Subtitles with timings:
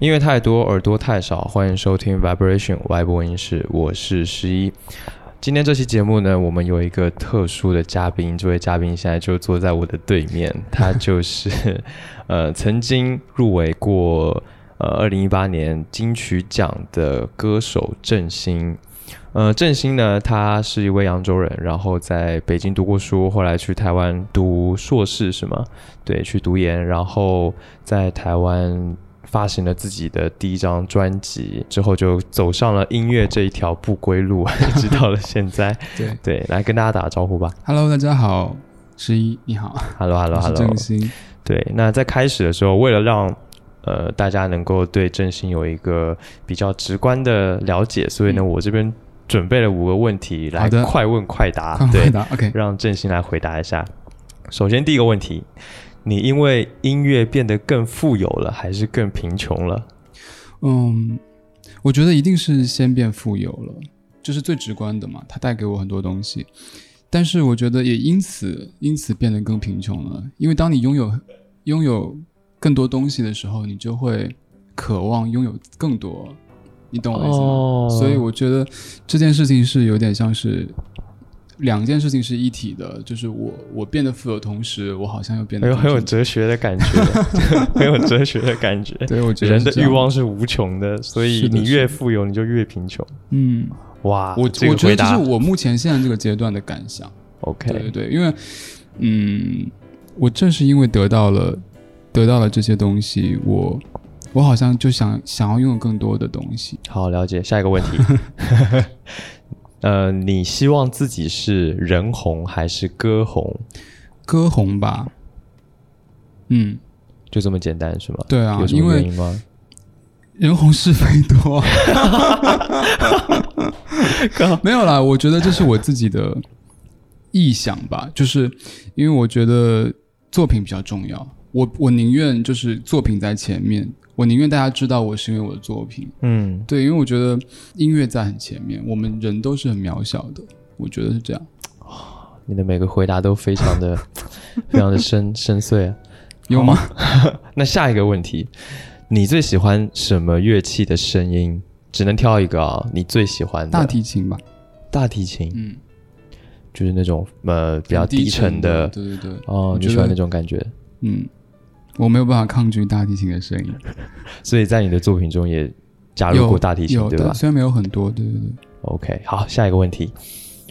[0.00, 4.72] 音乐太多，耳朵太少，欢迎收听 Vibration 外播音室，我是十一。
[5.42, 11.78] 今天这期节目呢，我们有一个特殊的嘉宾，这位嘉宾现在就坐在我的对面，他就是
[12.28, 14.42] 呃曾经入围过
[14.78, 18.78] 呃二零一八年金曲奖的歌手郑兴。
[19.34, 25.62] 呃，郑兴呢，他是一位扬州人，然后在北京读过书，后来去台湾读硕士，是吗？
[26.06, 27.52] 对，去读研，然后
[27.84, 28.96] 在台湾。
[29.30, 35.76] 发行了自己的第一张专辑之后，就走上了音乐这一条不归路，一 直到了现在。
[35.96, 37.48] 对对，来跟大家打个招呼吧。
[37.64, 38.56] Hello，大家好，
[38.96, 39.72] 十一你好。
[39.98, 40.54] Hello，Hello，Hello。
[40.56, 41.10] 郑兴。
[41.44, 43.32] 对，那在开始的时候，为了让
[43.82, 48.92] 呃大家能够对郑兴有一个比较直观的了解，所以呢，我这边
[49.28, 51.76] 准备了五个问题来快问快答。
[51.76, 53.84] 快答，OK，让郑兴来回答一下。
[54.50, 55.44] 首先第一个问题。
[56.02, 59.86] 你因为音乐变得更富有了，还是更贫穷了？
[60.62, 61.18] 嗯，
[61.82, 63.74] 我觉得一定是先变富有了，
[64.22, 65.22] 这是最直观的嘛。
[65.28, 66.46] 它带给我很多东西，
[67.10, 70.24] 但是我觉得也因此因此变得更贫穷了。
[70.38, 71.12] 因为当你拥有
[71.64, 72.16] 拥有
[72.58, 74.34] 更多东西的时候，你就会
[74.74, 76.28] 渴望拥有更多。
[76.90, 78.00] 你懂我意思吗？
[78.00, 78.66] 所以我觉得
[79.06, 80.68] 这件事情是有点像是。
[81.60, 86.84] 两件事情是一体的，就是我我变得富有，同时我好像又变得很有哲学的感觉，
[87.74, 88.94] 很有哲学的感觉。
[89.06, 93.06] 对，我觉得人的欲望是无穷的，所以你越富有，你就越贫穷。
[93.30, 93.66] 嗯，
[94.02, 97.10] 哇，我我觉得这是我目前现在这个阶段的感想。
[97.40, 98.32] OK，对对，因为
[98.98, 99.70] 嗯，
[100.16, 101.58] 我正是因为得到了
[102.12, 103.78] 得到了这些东西，我
[104.32, 106.78] 我好像就想想要拥有更多的东西。
[106.88, 107.42] 好，了解。
[107.42, 107.98] 下一个问题。
[109.80, 113.58] 呃，你希望自己是人红还是歌红？
[114.26, 115.08] 歌红吧。
[116.48, 116.78] 嗯，
[117.30, 118.18] 就这么简单是吗？
[118.28, 119.42] 对啊，有什么原因吗？
[120.34, 121.62] 人红是非多。
[124.62, 126.36] 没有啦，我觉得这是我自己的
[127.32, 128.50] 臆想吧，就是
[128.94, 129.92] 因为我觉得
[130.30, 133.90] 作品比较重要，我我宁愿就是作品在前面。
[134.20, 137.38] 我宁愿大家知道我是因为我的作品，嗯，对，因为我觉得
[137.76, 140.42] 音乐在很前面，我们人都是很渺小的，
[140.76, 141.46] 我觉得是这样。
[142.44, 143.96] 你的每个回答都非常的、
[144.68, 145.96] 非常的深深邃啊，
[146.48, 146.76] 有吗？
[147.54, 148.46] 那下一个问题，
[149.08, 151.62] 你最喜欢什么乐器的声音？
[151.90, 154.36] 只能挑一个啊，你最喜欢的大提琴吧？
[154.90, 155.74] 大提琴，嗯，
[156.74, 160.62] 就是那种呃比较低沉的，对对对，哦，你喜欢那种感觉，
[161.00, 161.26] 嗯。
[161.96, 163.74] 我没有办法抗拒大提琴的声音，
[164.42, 165.70] 所以在你的作品中也
[166.14, 167.32] 加入过大提琴，对吧？
[167.32, 168.50] 虽然没有很多，对对对。
[168.82, 170.12] OK，好，下一个问题，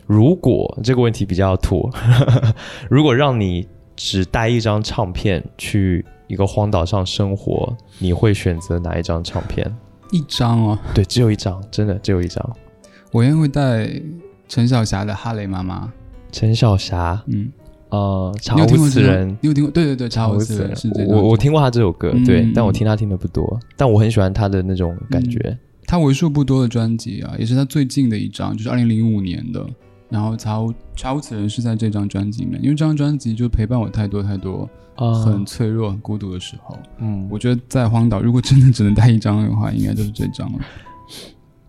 [0.07, 1.89] 如果这个问题比较土，
[2.89, 9.71] 如果让你只带一张唱片去一个荒岛上生活，你会选择哪一张唱片？
[10.11, 12.57] 一张哦，对，只有一张，真的只有一张。
[13.11, 13.87] 我应该会带
[14.47, 15.85] 陈小霞的《哈雷妈妈》。
[16.31, 17.51] 陈小霞，嗯。
[17.89, 19.71] 呃，查无此人，你有听过？
[19.71, 25.57] 对对对，查无此人是这我我听过他这首歌，对，但我听他听的不多，但我很喜欢他的那种感觉。
[25.87, 29.65] 他为数不多的专辑啊，也是他最近的一张，就是二零零五年的。
[30.07, 34.67] 然后查无查无此人是在这张专辑里面，因为这张专辑就陪伴我太多太多
[35.23, 36.75] 很脆弱、很孤独的时候。
[36.99, 40.59] 嗯，我觉得在荒岛，如果真的只能带一张的话，应该就是这张了。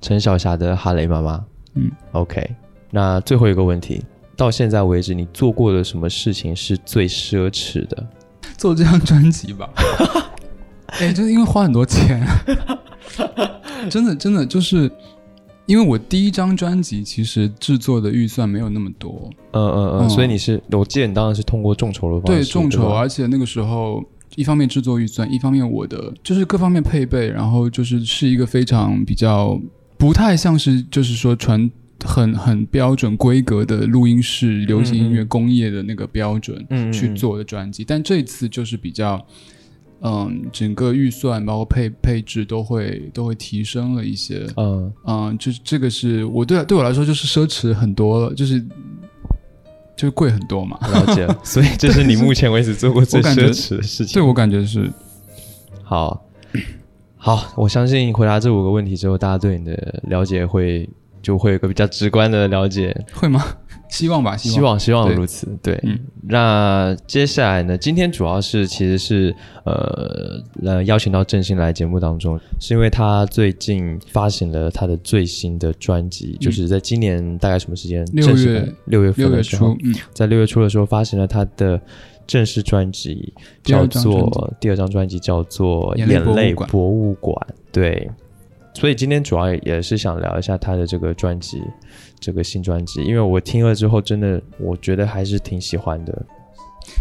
[0.01, 1.37] 陈小霞的《哈雷妈妈》。
[1.75, 2.51] 嗯，OK，
[2.91, 4.03] 那最后一个问题。
[4.41, 8.07] 到现在为止，你做过的什么事情是最奢侈的？
[8.57, 9.69] 做这张专辑吧。
[10.99, 12.27] 哎，就是因为花很多钱，
[13.91, 14.91] 真的真的就是
[15.67, 19.29] 因为我第一张专辑其实制作的预算没有那么多。
[19.53, 22.43] 嗯嗯嗯，所以你是，我记得你当然是通过众筹的方式。
[22.43, 24.03] 对，众筹，而且那个时候
[24.37, 29.61] 一方面制作预算，一方面我的就是各方面配备，然后就是是一个非常比较
[29.99, 31.71] 不太像是就是说传。
[32.05, 39.25] 很很标准规格的录音室流行音乐工业的那个标准去做的专辑，但这次就是比较，
[40.01, 44.93] 嗯，整个预算包括配配置都会都会提升了一些，嗯。
[45.07, 48.61] 嗯，就这个是我对对我来说就是奢侈很多了，就是
[49.97, 54.91] 就是贵很多嘛，了解，所以这是你目前为止做过最 奢侈的事情，对我感觉是，
[55.85, 56.25] 好，
[57.17, 60.89] 好，我相信回答这五个问题之后，大家对你的了解会。
[61.23, 63.43] 就会有个比较直观的了解，会吗？
[63.89, 65.49] 希望吧，希望希望如此。
[65.61, 65.83] 对，
[66.23, 67.77] 那接下来呢？
[67.77, 69.35] 今天主要是其实是
[69.65, 78.05] 呃呃邀请到郑兴来节目当中，是因为他最近发行了他的最新的专辑，就是在今年大概什么时间？
[78.13, 81.81] 六月六月份的时候，嗯，在六月初的时候发行了他的
[82.29, 83.35] 正式专辑，
[83.65, 87.35] 叫做第二张专辑叫做《眼泪博物馆》。
[87.73, 88.09] 对，
[88.75, 91.63] 所以今天主要也是想聊一下他的这个专辑，
[92.19, 96.27] 这个新专辑，因为我听了之后，真的我觉得还是挺喜欢的。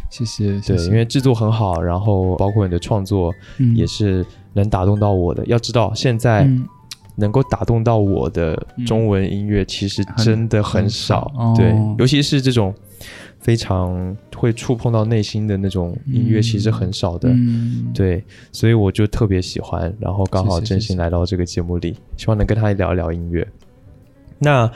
[0.10, 5.46] 谢谢，对，谢因为制作很好，然后包括你的创作嗯也是能打动到我的。
[5.46, 6.68] 要知道，现在嗯
[7.16, 11.32] 能够打动到我的中文音乐，其实真的很少。
[11.56, 12.74] 对哦，尤其是这种
[13.40, 17.30] 非常会触碰到内心的那种音乐，嗯其实很少的。
[17.30, 23.48] 嗯，对，所以我就特别喜欢，然后刚好真心来到这个节目里，希望能跟他聊一聊音乐。
[24.38, 24.72] 那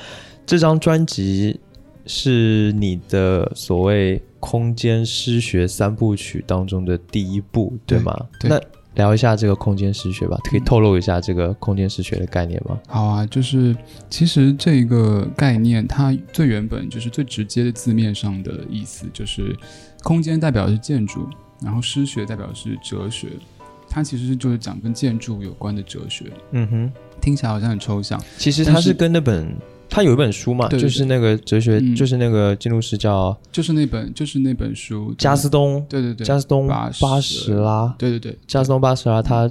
[0.45, 1.59] 这张专辑
[2.05, 8.25] 是你的所谓空间诗学三部曲当中的第一部，对对吗？
[8.39, 8.61] 对那
[8.95, 12.79] 聊一下这个空间诗学吧，可以嗯透露一下这个空间诗学的概念吗？
[12.87, 13.75] 好啊，就是
[14.09, 19.55] 其实这个概念，它最原本就是最直接的字面上的意思，就是
[20.03, 21.27] 空间代表的是建筑，
[21.61, 23.29] 然后诗学代表的是哲学，
[23.89, 26.91] 它其实就是讲跟建筑有关的哲学，嗯哼，
[27.21, 29.55] 听起来好像很抽象，其实它是跟那本。
[29.93, 31.95] 他有一本书嘛，对对就是那个哲学，嗯。
[31.95, 36.25] 就是那个建筑师叫就是那本就是那本书加斯东，对对对。
[36.25, 39.47] 加斯东巴巴什什拉，对对对，加斯东巴什拉他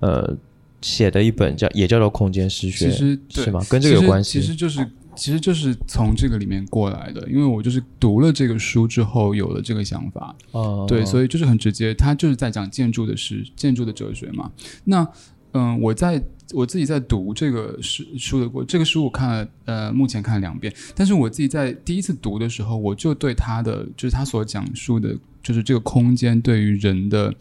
[0.00, 0.36] 呃
[0.82, 3.64] 写的一本叫也叫做空间诗学，其实对是吗？
[3.70, 4.38] 跟这个有关系？
[4.38, 14.52] 其实就是其实就是从这个里面过来的，因为我就是读了这个书之后有了这个想法，哦，对，所以以就是很直接，他就是在讲建筑的事，建筑的哲学嘛。
[14.84, 15.08] 那
[15.52, 16.22] 嗯，我在
[16.52, 20.72] 我自己在读这个书书的过，这个书我看了，呃，目前看了两遍。
[20.94, 27.34] 但是我自己在第一次读的时候，我就对他的，就是他所讲述的，就是这个空间对于人的，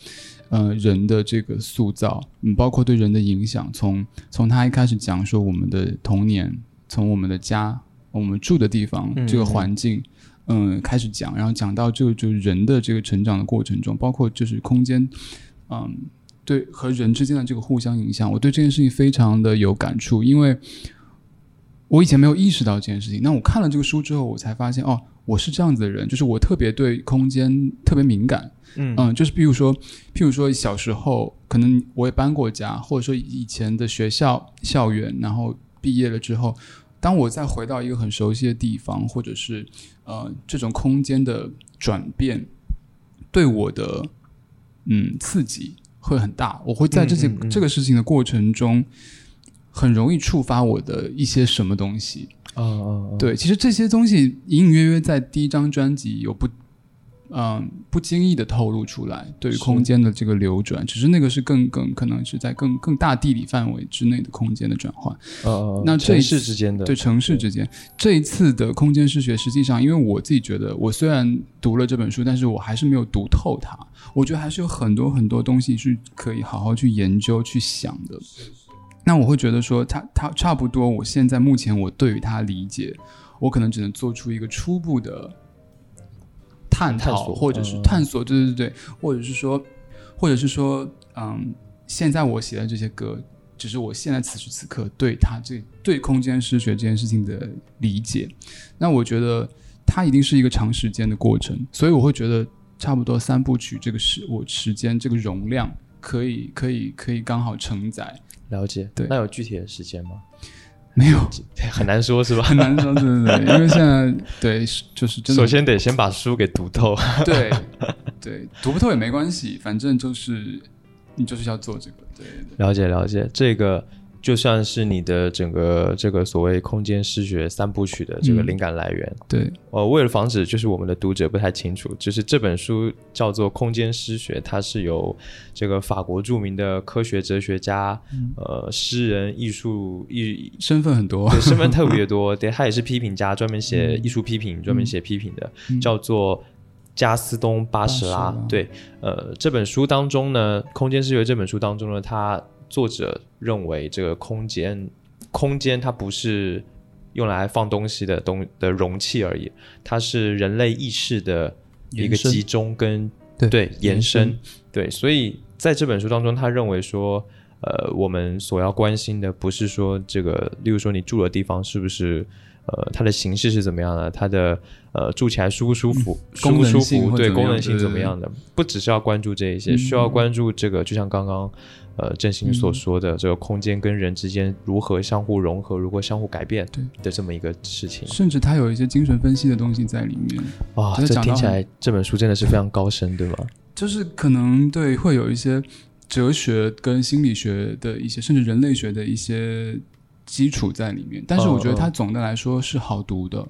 [0.50, 6.58] 呃，人的这个塑造，嗯，包括对人的影响，从从他一开始讲说我们的童年，
[6.88, 7.80] 从我们的家，
[8.12, 10.04] 我们住的地方，这个环境。
[10.48, 15.10] 嗯，开始讲，然后讲到这个就人的这个成长的过程中，包括就是空间，
[15.72, 15.98] 嗯，
[16.46, 20.58] 对和人之间的这个互相影响，我对这件事情非常的有感触，因为
[21.88, 23.20] 我以前没有意识到这件事情。
[23.22, 28.52] 那我看了这个书之后，我才发现哦，我是这样子的人，就是我特别对空间特别敏感。
[28.78, 29.74] 嗯嗯，就是比如说，
[30.14, 36.56] 譬如说小时候可能我也搬过家，或者说以前的学校校园，然后毕业了之后，
[37.00, 39.66] 当我再回到一个很熟悉的地方，或者是
[40.04, 41.50] 呃这种空间的
[41.80, 42.46] 转变，
[43.32, 44.06] 对我的
[44.86, 46.62] 嗯刺激会很大。
[46.66, 48.86] 我会在这些、嗯嗯嗯这个事情的过程中，
[49.72, 52.30] 很容易触发我的一些什么东西。
[52.54, 56.48] 哦哦，哦，对，其实这些东西隐隐约约在第一张专辑有不，
[57.30, 65.14] 嗯、不经意的透露出来，对于空间的这个流转，只是那个是更更可能是在更更大地理范围之内的空间的转换，
[65.44, 67.68] 哦哦，那城市之间的对城市之间。
[67.98, 73.78] 这一次的空间视学，实际上因为我自己觉得，我虽然读了这本书，但是我还是没有读透它，
[74.14, 78.20] 我觉得还是有很多很多东西是可以好好去研究去想的。
[79.04, 80.90] 那我会觉得说它，它差不多。
[80.90, 82.96] 我现在目前我对于它理解，
[83.40, 85.32] 我可能只能做出一个初步的
[86.76, 89.64] 探索或者是嗯探索，对对对，或者是说，
[90.18, 91.54] 或者是说，嗯，
[91.88, 93.18] 现在我写的这些歌，
[93.58, 98.30] 只是我现在此时此刻对他这对空间失学这件事情的理解。
[98.78, 99.48] 那我觉得
[99.86, 102.46] 它一定是一个长时间的过程，所以我会觉得
[102.78, 108.20] 差不多三部曲这个时我时间这个容量可以可以可以刚好承载。
[108.50, 108.90] 了解。
[108.94, 110.22] 对那有具体的时间吗？
[110.96, 111.20] 没有
[111.72, 112.42] 很难说，是吧？
[112.42, 114.12] 很难说，对对对，因为现在
[114.42, 116.96] 对就是真的首先得先把书给读透。
[117.26, 117.52] 对
[118.22, 120.60] 对读不透也没关系，反正就是
[121.16, 123.86] 你就是要做这个，对对对了解了解，这个
[124.26, 128.48] 就算是你的整个这个所谓空间诗学三部曲的这个嗯。
[128.48, 129.16] 灵感来源。
[129.28, 129.54] 对。
[129.70, 135.16] 呃，为了防止就是我们的读者不太清楚，就是这本书叫做《空间诗学》，它是由
[135.54, 138.34] 这个法国著名的科学哲学家、嗯。
[138.38, 144.04] 呃诗人、艺术艺身份很多，对身份特别多， 对，他也是批评家，专门写嗯。
[144.04, 145.80] 艺术批评、专门写批评的，嗯。
[145.80, 146.44] 叫做
[146.96, 148.18] 加斯东·巴什拉。
[148.18, 148.46] 巴什拉。
[148.50, 148.68] 对，
[149.02, 152.42] 呃，这本书当中呢，《空间诗学》这本书当中呢，他
[152.76, 154.90] 作者认为这个空间，
[155.32, 156.62] 空间它不是
[157.14, 159.50] 用来放东西的东的容器而已，
[159.82, 161.56] 它是人类意识的
[161.92, 164.40] 一个集中跟对对延延伸伸，
[164.74, 167.26] 对，所以在这本书当中，他认为说，
[167.62, 172.28] 呃，我们所要关心的不是说这个，例如说你住的地方是不是，
[172.66, 174.60] 呃，它的形式是怎么样的，它的
[174.92, 181.50] 呃住起来舒不舒服，舒不舒服，对功能性怎么样的，不只是要关注这一些，嗯需要关注这个，就像刚刚
[181.98, 188.08] 呃振兴所说的这个空间跟人之间如何相互融合，如何相互改变对的这么一个事情。
[188.08, 190.44] 甚至它有一些精神分析的东西在里面，
[190.76, 193.38] 哇，这听起来这本书真的是非常高深，对吗？
[193.74, 195.62] 就是可能对会有一些
[196.08, 199.78] 哲学跟心理学的一些，甚至人类学的一些
[200.26, 201.24] 基础在里面。
[201.28, 203.46] 但是我觉得它总的来说是好读的，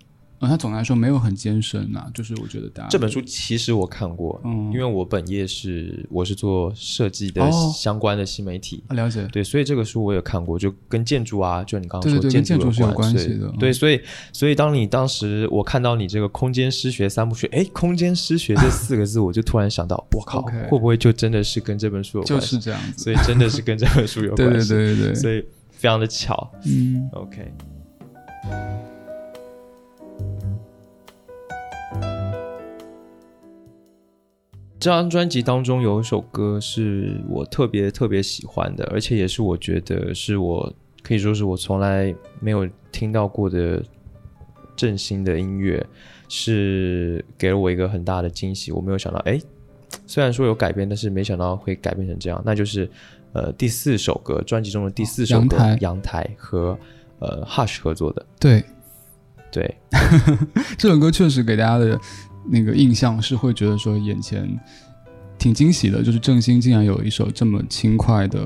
[0.45, 8.83] 呃，它总的来说没有很艰深呐、就是我觉得大家这本书其实我看过，嗯，因为我本业是我是做设计的哦相关的新媒体。
[8.87, 13.99] 啊了解，对，所以这个书我也看过，就跟建筑啊，就你刚刚说对对对建建筑是有关关系的对，嗯所以
[14.31, 22.55] 所以当你当时我看到你这个空间诗学三部曲，哎，空间诗学这四个字，我就突然想到，我靠 会不会就真的是跟这本书有就关系？
[22.55, 23.03] 是这样子。
[23.03, 26.51] 所以真的是跟这本书有 关系，对对对对，所以非常的巧。
[26.65, 27.51] 嗯，OK。
[34.85, 43.83] 这张专辑当中有一首歌是我特别特别喜欢的，而且也是我觉得是我可以说是我从来没有听到过的
[44.75, 45.83] 振兴的音乐，
[46.29, 48.71] 是给了我一个很大的惊喜。
[48.71, 49.41] 我没有想到，哎，
[50.05, 52.39] 虽然说有改编，但是没想到会改变成这样。
[52.45, 52.87] 那就是
[53.33, 56.77] 呃第四首歌，专辑中的第四首歌阳台《阳台》和
[57.17, 58.23] 呃 Hush 合作的。
[58.39, 58.63] 对，
[59.51, 59.75] 对，
[60.77, 61.99] 这首歌确实给大家的
[62.47, 64.47] 那个印象是会觉得说眼前
[65.37, 68.39] 挺惊喜的，就是郑兴竟然有一首这么轻快的，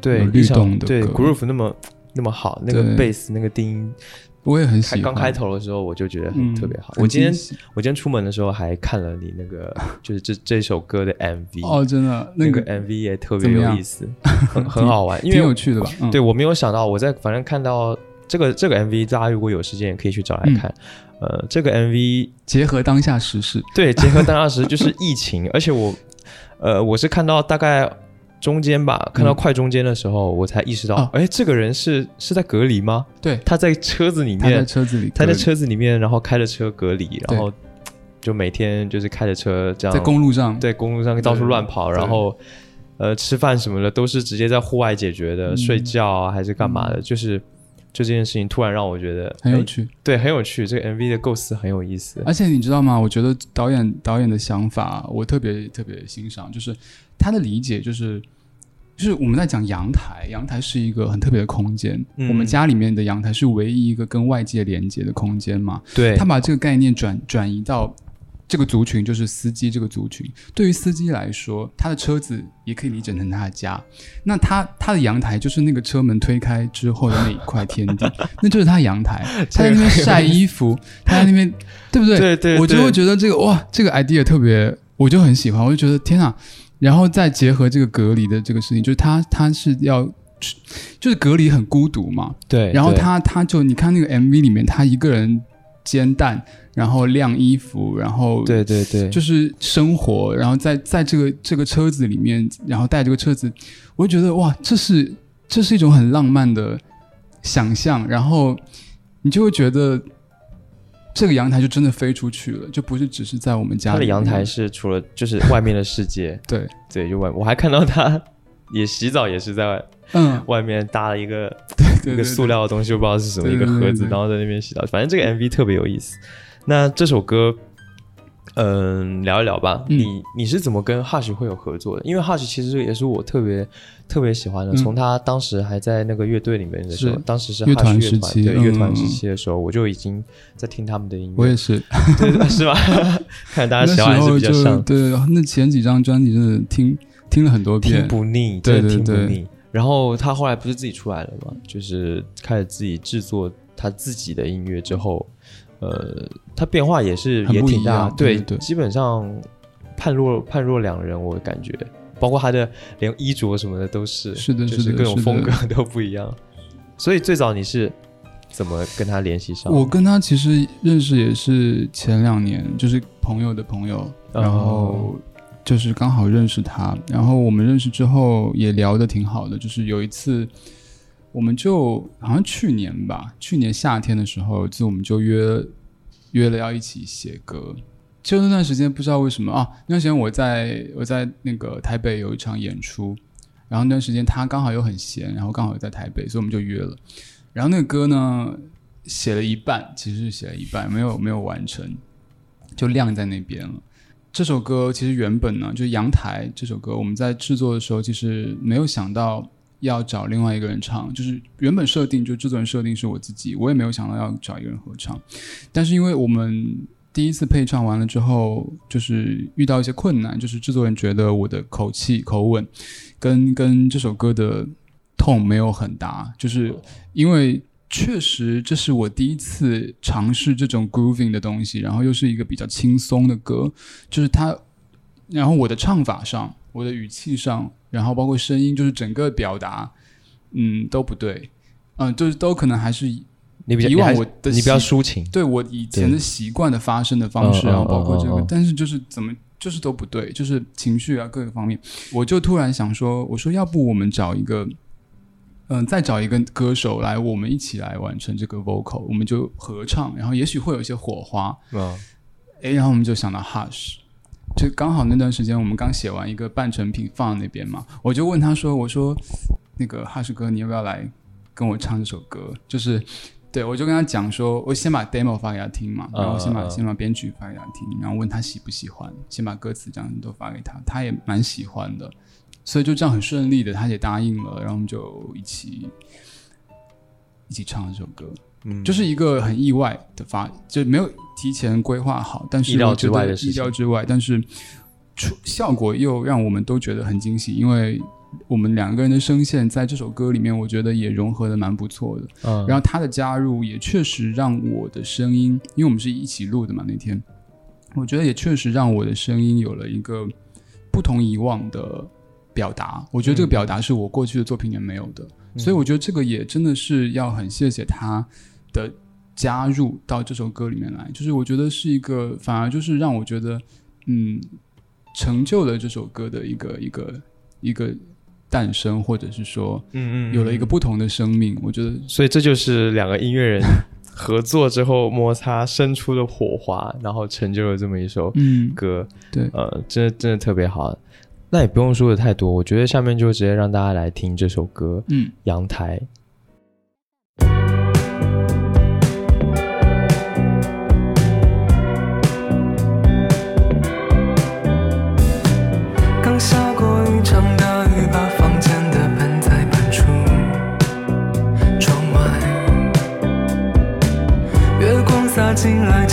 [0.00, 1.06] 对，律动的歌。
[1.12, 1.76] Groove 那么
[2.14, 2.96] 那么好，那个对。
[2.96, 3.92] 贝斯那个低音，
[4.44, 5.02] 我也很喜欢。
[5.02, 6.92] 刚开头的时候我就觉得很嗯特别好。
[6.94, 7.32] 很我今天
[7.74, 14.08] 我今天出门的时候还看了你那个 就是这这首歌的 MV，哦，真的那个那个 MV 也特别有意思，
[14.48, 15.90] 很 很好玩，因挺为有趣的吧？
[16.00, 20.54] 嗯，对我没有想到，我在反正看到这个这个 MV，大家如果有时间也可以去找来嗯。
[20.54, 20.72] 看。
[21.20, 25.94] 呃，这个 MV 结合当下时事，对结合当下时就是疫情， 而且我
[26.58, 27.90] 呃我是看到大概
[28.40, 29.34] 中间吧，看到嗯。
[29.34, 33.06] 快中间的时候，我才意识到哦，哎、这个人是是在隔离吗？
[33.22, 37.50] 对，他在车子里他在面，车子里，他在车子里面，然后开着车隔离，然后
[38.20, 42.36] 就每天就是开着车这样在公路上，在公路上到处乱跑，然后
[42.98, 45.56] 呃吃饭什么的都是直接在户外解决的，嗯。
[45.56, 47.40] 睡觉啊还是干嘛的，就是
[47.94, 49.88] 就这件事情突然让我觉得哎很有趣。
[50.02, 50.66] 对，很有趣。
[50.66, 52.20] 这个 MV 的构思很有意思。
[52.26, 52.98] 而且你知道吗？
[52.98, 56.76] 我觉得导演导演的想法，我特别特别欣赏，就是
[57.16, 58.20] 他的理解，就是
[58.96, 62.04] 就是我们在讲阳台，阳台是一个很特别的空间。
[62.16, 65.80] 嗯我们家里面的阳台是唯一一个跟外界连接的空间嘛。
[65.94, 67.94] 对他把这个概念转转移到
[68.46, 70.30] 这个族群，就是司机这个族群。
[70.54, 73.82] 对于司机来说，他的车子也可以理解成他的家。
[74.24, 78.10] 那他他的阳台就是那个车门推开之后的那一块天地，
[78.42, 79.24] 那就是他阳台。
[79.50, 81.52] 他在那边晒衣服， 他在那边，
[81.90, 82.18] 对不对？
[82.18, 86.36] 对对，我就会觉得这个哇，这个 idea 特别，我就很喜欢，我就觉得天啊！
[86.80, 90.04] 然后再结合这个隔离的这个事情，就是他他是要，
[91.00, 95.40] 就是隔离很孤独嘛，对，然后他他就你看那个 MV 里面，他一个人
[95.84, 96.42] 煎蛋，
[96.74, 103.52] 然后晾衣服，然后对对对，就是生活，然后在在这个这个车子里面，然后带这个车子，
[103.94, 105.14] 我就觉得哇，这是
[105.46, 106.78] 这是一种很浪漫的
[107.42, 108.56] 想象，然后
[109.22, 110.02] 你就会觉得
[111.14, 113.94] 这个阳台就真的飞出去了，就不是只是在我们家里。
[113.94, 118.20] 他的阳台是除了就是外面的世界， 对，对，就外，我还看到他
[118.72, 124.84] 也洗澡，也是在嗯，外面搭了一个对 一个塑料的东西，我不知道是什么，对对对一个盒子，然后在那边洗澡。
[124.90, 126.16] 反正这个 MV 特别有意思。
[126.66, 127.54] 那这首歌，
[128.54, 129.84] 嗯，聊一聊吧。
[129.88, 130.04] 嗯你
[130.38, 132.04] 你是怎么跟 Hush 会有合作的？
[132.04, 133.66] 因为 Hush 其实也是我特别
[134.08, 134.72] 特别喜欢的。
[134.72, 140.22] 嗯从他当时还在那个乐队里面的时候，当时是乐 Hush 团乐时期对嗯乐团时期的时候，我就已经
[140.56, 141.34] 在听他们的音乐。
[141.36, 141.82] 我也是，
[142.18, 142.74] 对是吧？
[143.52, 144.80] 看大家喜欢还是比较像。
[144.82, 146.96] 对，那前几张专辑真的听
[147.28, 149.46] 听了很多遍听，不腻，对真的听对对不腻。
[149.74, 155.28] 然后他后来不是自己出来了嘛，就是开始自己制作他自己的音乐之后，
[155.80, 158.58] 呃，他变化也是也挺大，样对对对。
[158.58, 159.28] 基本上
[159.96, 161.76] 判若判若两人，我感觉，
[162.20, 166.32] 包括他的连衣着什么的都是，是的就是各种风格都不一样。
[166.96, 167.90] 所以最早你是
[168.48, 169.72] 怎么跟他联系上？
[169.72, 174.40] 我跟他其实认识也是前两年，就是朋友的朋友，哦。
[174.40, 175.16] 然后
[175.64, 180.46] 就是刚好认识他，然后我们认识之后也聊得挺好的，就是有一次。
[181.32, 185.66] 我们就好像去年吧，去年夏天的时候，就我们就约
[186.30, 187.74] 约了要一起写歌。
[188.22, 193.16] 就那段时间不知道为什么啊，那段时间我在我在那个台北有一场演出，
[193.68, 196.96] 然后那段时间他刚好又很闲，然后刚好在台北，所以我们就约了。
[197.52, 198.56] 然后那个歌呢，
[199.02, 201.96] 写了一半，其实是写了一半，没有没有完成，
[202.76, 203.74] 就晾在那边了。
[204.34, 209.48] 这首歌其实原本呢，就是《阳台》这首歌，我们在制作的时候其实没有想到
[209.78, 215.16] 要找另外一个人唱，就是原本设定就制作人设定是我自己，我也没有想到要找一个人合唱。
[215.70, 222.66] 但是因为我们第一次配唱完了之后，就是遇到一些困难，就是制作人觉得我的口气口吻
[223.20, 224.66] 跟跟这首歌的
[225.16, 226.74] 痛没有很搭，就是
[227.12, 227.62] 因为。
[227.96, 233.72] 确实，这是我第一次尝试这种 grooving 的东西，然后又是一个比较轻松的歌，
[234.10, 234.58] 就是它，
[235.28, 239.92] 然后我的唱法上，我的语气上，然后包括声音，就是整个表达，
[240.50, 241.48] 嗯，都不对，
[241.98, 251.78] 嗯，就是都可能还是你以往我的你比较抒情，对我以前的习惯的发声的方式，然后包括这个，但是就是怎么就是都不对，就是情绪啊各个方面，
[252.12, 254.68] 我就突然想说，我说要不我们找一个。
[255.68, 261.56] 嗯，再找一个歌手来，我们一起来完成这个 vocal，我们就合唱，然后也许会有一些火花。
[261.72, 261.96] 嗯，
[262.62, 263.96] 哎，然后我们就想到 Hush，
[264.56, 269.16] 就刚好那段时间我们刚写完一个半成品放在那边嘛，我就问他说：“我说
[269.78, 271.10] 那个 Hush 哥，你要不要来
[271.54, 273.02] 跟我唱这首歌？”就是，
[273.50, 282.10] 对我就跟他讲说，我先把 demo 发给他听嘛，然后先把先把编曲发给他听，然后问他喜不喜欢，先把歌词这样都发给他，他也蛮喜欢的。
[282.64, 285.86] 所以就这样很顺利的，他也答应了，然后我们就一起
[287.48, 288.24] 一起唱这首歌，
[288.64, 291.06] 嗯，就是一个很意外的发，就没有
[291.36, 294.42] 提前规划好，但是意料之外的事情，意料之外，但是
[295.14, 298.00] 出效果又让我们都觉得很惊喜，因为
[298.48, 307.22] 我们两个人的声线在这首歌里面，我觉得也融合的蛮不错的，嗯，然后他的加入也确实让我的声音，因为我们是一起录的嘛，那天
[307.94, 310.26] 我觉得也确实让我的声音有了一个
[310.90, 312.02] 不同以往的。
[312.54, 315.26] 表达，我觉得这个表达是我过去的作品里面没有的，
[315.56, 318.24] 所以我觉得这个也真的是要很谢谢他
[318.72, 318.90] 的
[319.34, 323.60] 加入到这首歌里面来，就是我觉得是一个反而就是让我觉得
[324.06, 324.40] 嗯
[325.16, 327.22] 成就了这首歌的一个一个
[327.60, 327.92] 一个
[328.48, 331.92] 诞生，或者是说嗯嗯有了一个不同的生命，我觉得。
[332.06, 333.62] 所以这就是两个音乐人
[334.04, 338.32] 合作之后摩擦生出的火花，然后成就了这么一首
[338.74, 340.96] 歌，对，呃，真的真的特别好。
[341.54, 346.00] 那也不用说的太多，我觉得下面就直接让大家来听这首歌，嗯，阳台。
[356.20, 360.02] 刚下过一场大雨，把房间的盆栽搬出
[361.78, 362.18] 窗外，
[364.80, 366.04] 月光洒进来，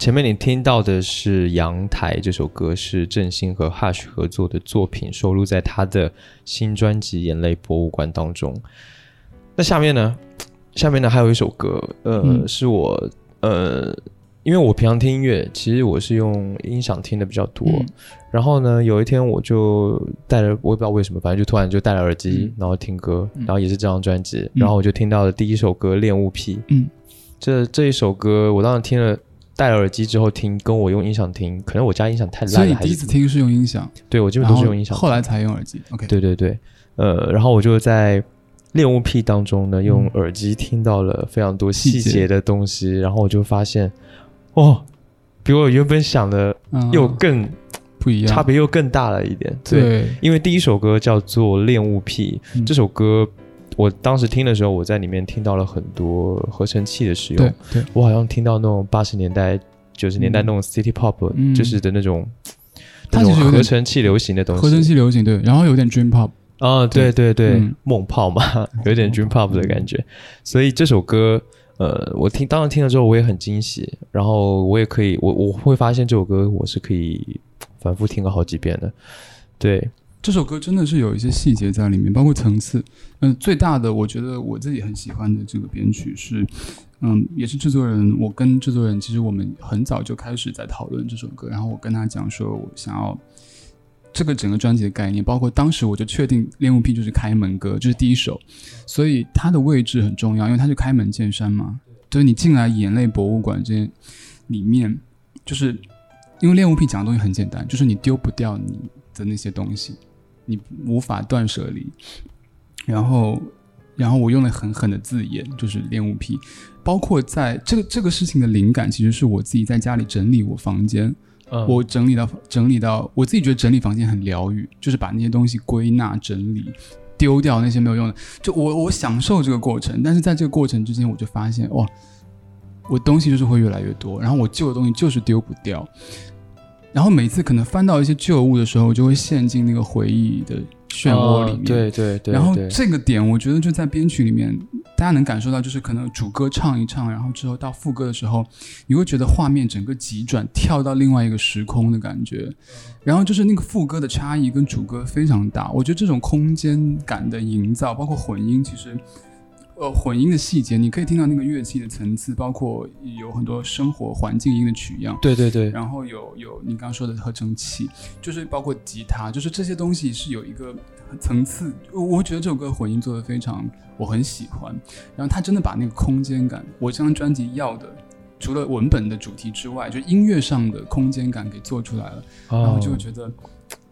[0.00, 6.10] 前面你听到的是《阳台》这首歌，是郑兴和 Hush 合作的作品，收录在他的
[6.46, 8.56] 新专辑《眼泪博物馆》当中。
[9.54, 10.16] 那下面呢？
[10.74, 13.10] 下面呢还有一首歌，呃，嗯是我
[13.40, 13.94] 呃，
[14.42, 17.68] 因为我平常听音乐，其实我是用音响听的比较多。
[17.68, 17.86] 嗯
[18.32, 26.56] 然后呢，有一天我就戴了，我也不知道为什么，反正就突然就戴了耳机，嗯然后听歌，嗯然后也是这张专辑，然后我就听到了第一首歌《恋物癖》。
[26.68, 26.88] 嗯，
[27.38, 29.14] 这这一首歌，我当时听了。
[29.60, 35.02] 戴了耳机之后听，跟我用音响听，可能我家音响太烂了，第一次听是用音响，对我基本都是用音响听。
[35.02, 35.82] 后来才用耳机。
[35.90, 36.58] OK，对对对，
[36.96, 38.24] 呃，然后我就在
[38.72, 43.92] 恋物癖当中呢，用嗯耳机听到了非常多细细节节的东西，然后我就发现，
[44.54, 44.80] 哦，
[45.42, 47.46] 比我原本想的嗯又更、
[47.98, 49.54] 不一样，差别又更大了一点。
[49.62, 53.28] 对，对，因为第一首歌叫做《恋物癖》，嗯这首歌
[53.76, 59.58] 我当时听的时候，我在里面听到了很多合成器的使用对，对，我好像听到那种八十年代、
[59.94, 62.26] 九十年代嗯那种 City Pop，、嗯就是的那种。
[63.12, 66.30] 它其实有合成器流行的东西，合成器流行对，然后有点 dream pop，
[66.60, 68.40] 哦，对对对，嗯梦泡嘛，
[68.86, 70.04] 有点 dream pop 的感觉。
[70.44, 71.42] 所以这首歌，
[71.78, 73.98] 呃，我听当时听了之后，我也很惊喜。
[74.12, 77.40] 然后我也可以，我我会发现这首歌我是可以
[77.80, 78.92] 反复听个好几遍的。
[79.58, 79.90] 对，
[80.22, 82.84] 这首歌真的是有一些细节在里面，包括层次。
[83.20, 86.46] 嗯，最大的我觉得我自己很喜欢的这个编曲是，
[87.00, 93.18] 嗯，也是制作人，我跟制作人其实我们很早就开始在讨论这首歌，然后我跟他讲说，我想要
[94.12, 98.38] 这个整个专辑的概念，包括当时我就确定《恋物癖》就是开门歌，这、是第一首，
[98.86, 101.80] 所以它的位置很重要，因为它是开门见山嘛。
[102.10, 103.88] 就是你进来眼泪博物馆这
[104.48, 104.98] 里面，
[105.46, 105.80] 就是
[106.40, 109.94] 因为恋物癖讲的东西很简单，就是你丢不掉你的那些东西，
[110.46, 111.86] 你无法断舍离。
[112.86, 113.40] 然后，
[113.96, 116.38] 然后我用了很狠的字眼，就是恋物癖，
[116.82, 121.14] 包括在这个这个事情的灵感，其实是我自己在家里整理我房间，
[121.50, 126.72] 嗯，我整理到整理到我自己觉得整理房间很疗愈，就是把那些东西归纳整理。
[127.18, 131.86] 丢掉那些没有用的，就我我享受这个过程，但是在这个过程之间，我就发现哇，
[132.88, 135.86] 我东西就是会越来越多，然后我旧的东西就是丢不掉，
[136.92, 140.56] 然后每次可能翻到一些旧物的时候，我就会陷进那个回忆的
[140.88, 141.60] 漩涡里面。
[141.60, 144.58] 哦对对对，然后这个点，我觉得就在编曲里面，
[144.96, 148.44] 大家能感受到，就是可能主歌唱一唱，然后之后到副歌的时候，
[148.86, 152.50] 你会觉得画面整个急转，跳到另外一个时空的感觉。
[153.04, 158.98] 然后就是那个副歌的差异跟主歌非常大，我觉得这种空间感的营造，包括混音，其实。
[159.80, 162.86] 呃，混音的细节，你可以听到那个乐器的层次，包括
[163.18, 167.88] 有很多生活环境音的取样，对对对，然后有有你刚刚说的合成器，
[168.20, 170.76] 就是包括吉他，就是这些东西是有一个
[171.18, 171.72] 层次。
[171.94, 173.66] 我我觉得这首歌混音做的非常，
[173.96, 174.70] 我很喜欢。
[175.16, 177.90] 然后他真的把那个空间感，我这张专辑要的，
[178.38, 183.32] 除了文本的主题之外，就音乐上的空间感给做出来了，然后哦就觉得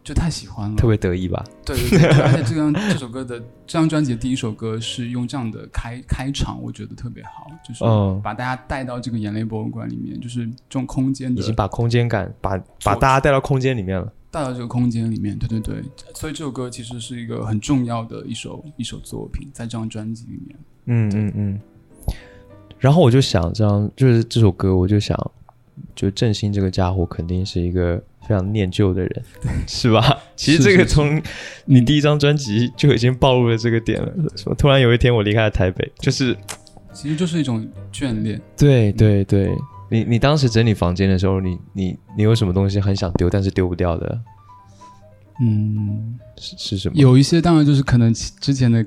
[0.09, 0.77] 就太喜欢了。
[0.77, 1.45] 特别得意吧？
[1.67, 14.11] 对对对，而且这张这首歌的这张专辑的第一首歌是用这样的开开场，我觉得特别好，就是嗯把大家带到这个眼泪博物馆里面，就是这种空间的已经把空间感把把大家带到空间里面了。
[14.31, 15.83] 带到这个空间里面，对对对，
[16.15, 20.59] 所以这首歌其实是一个很重要的一首一首作品，在这张专辑里面。
[20.87, 21.61] 嗯嗯嗯。
[22.79, 25.15] 然后我就想，这样就是这首歌，我就想，
[25.99, 29.25] 就振兴这个家伙肯定是一个非常念旧的人，
[29.67, 30.17] 是吧？
[30.37, 31.21] 其实这个从
[31.65, 34.13] 你第一张专辑就已经暴露了这个点了。
[34.37, 36.37] 说突然有一天我离开了台北，就是
[36.93, 38.41] 其实就是一种眷恋。
[38.57, 39.51] 对对对，
[39.91, 44.21] 你你当时整理房间的时候，你你你有什么东西很想丢，但是丢不掉的，
[45.41, 46.95] 嗯，是是什么？
[46.95, 48.87] 有一些当然就是可能之前的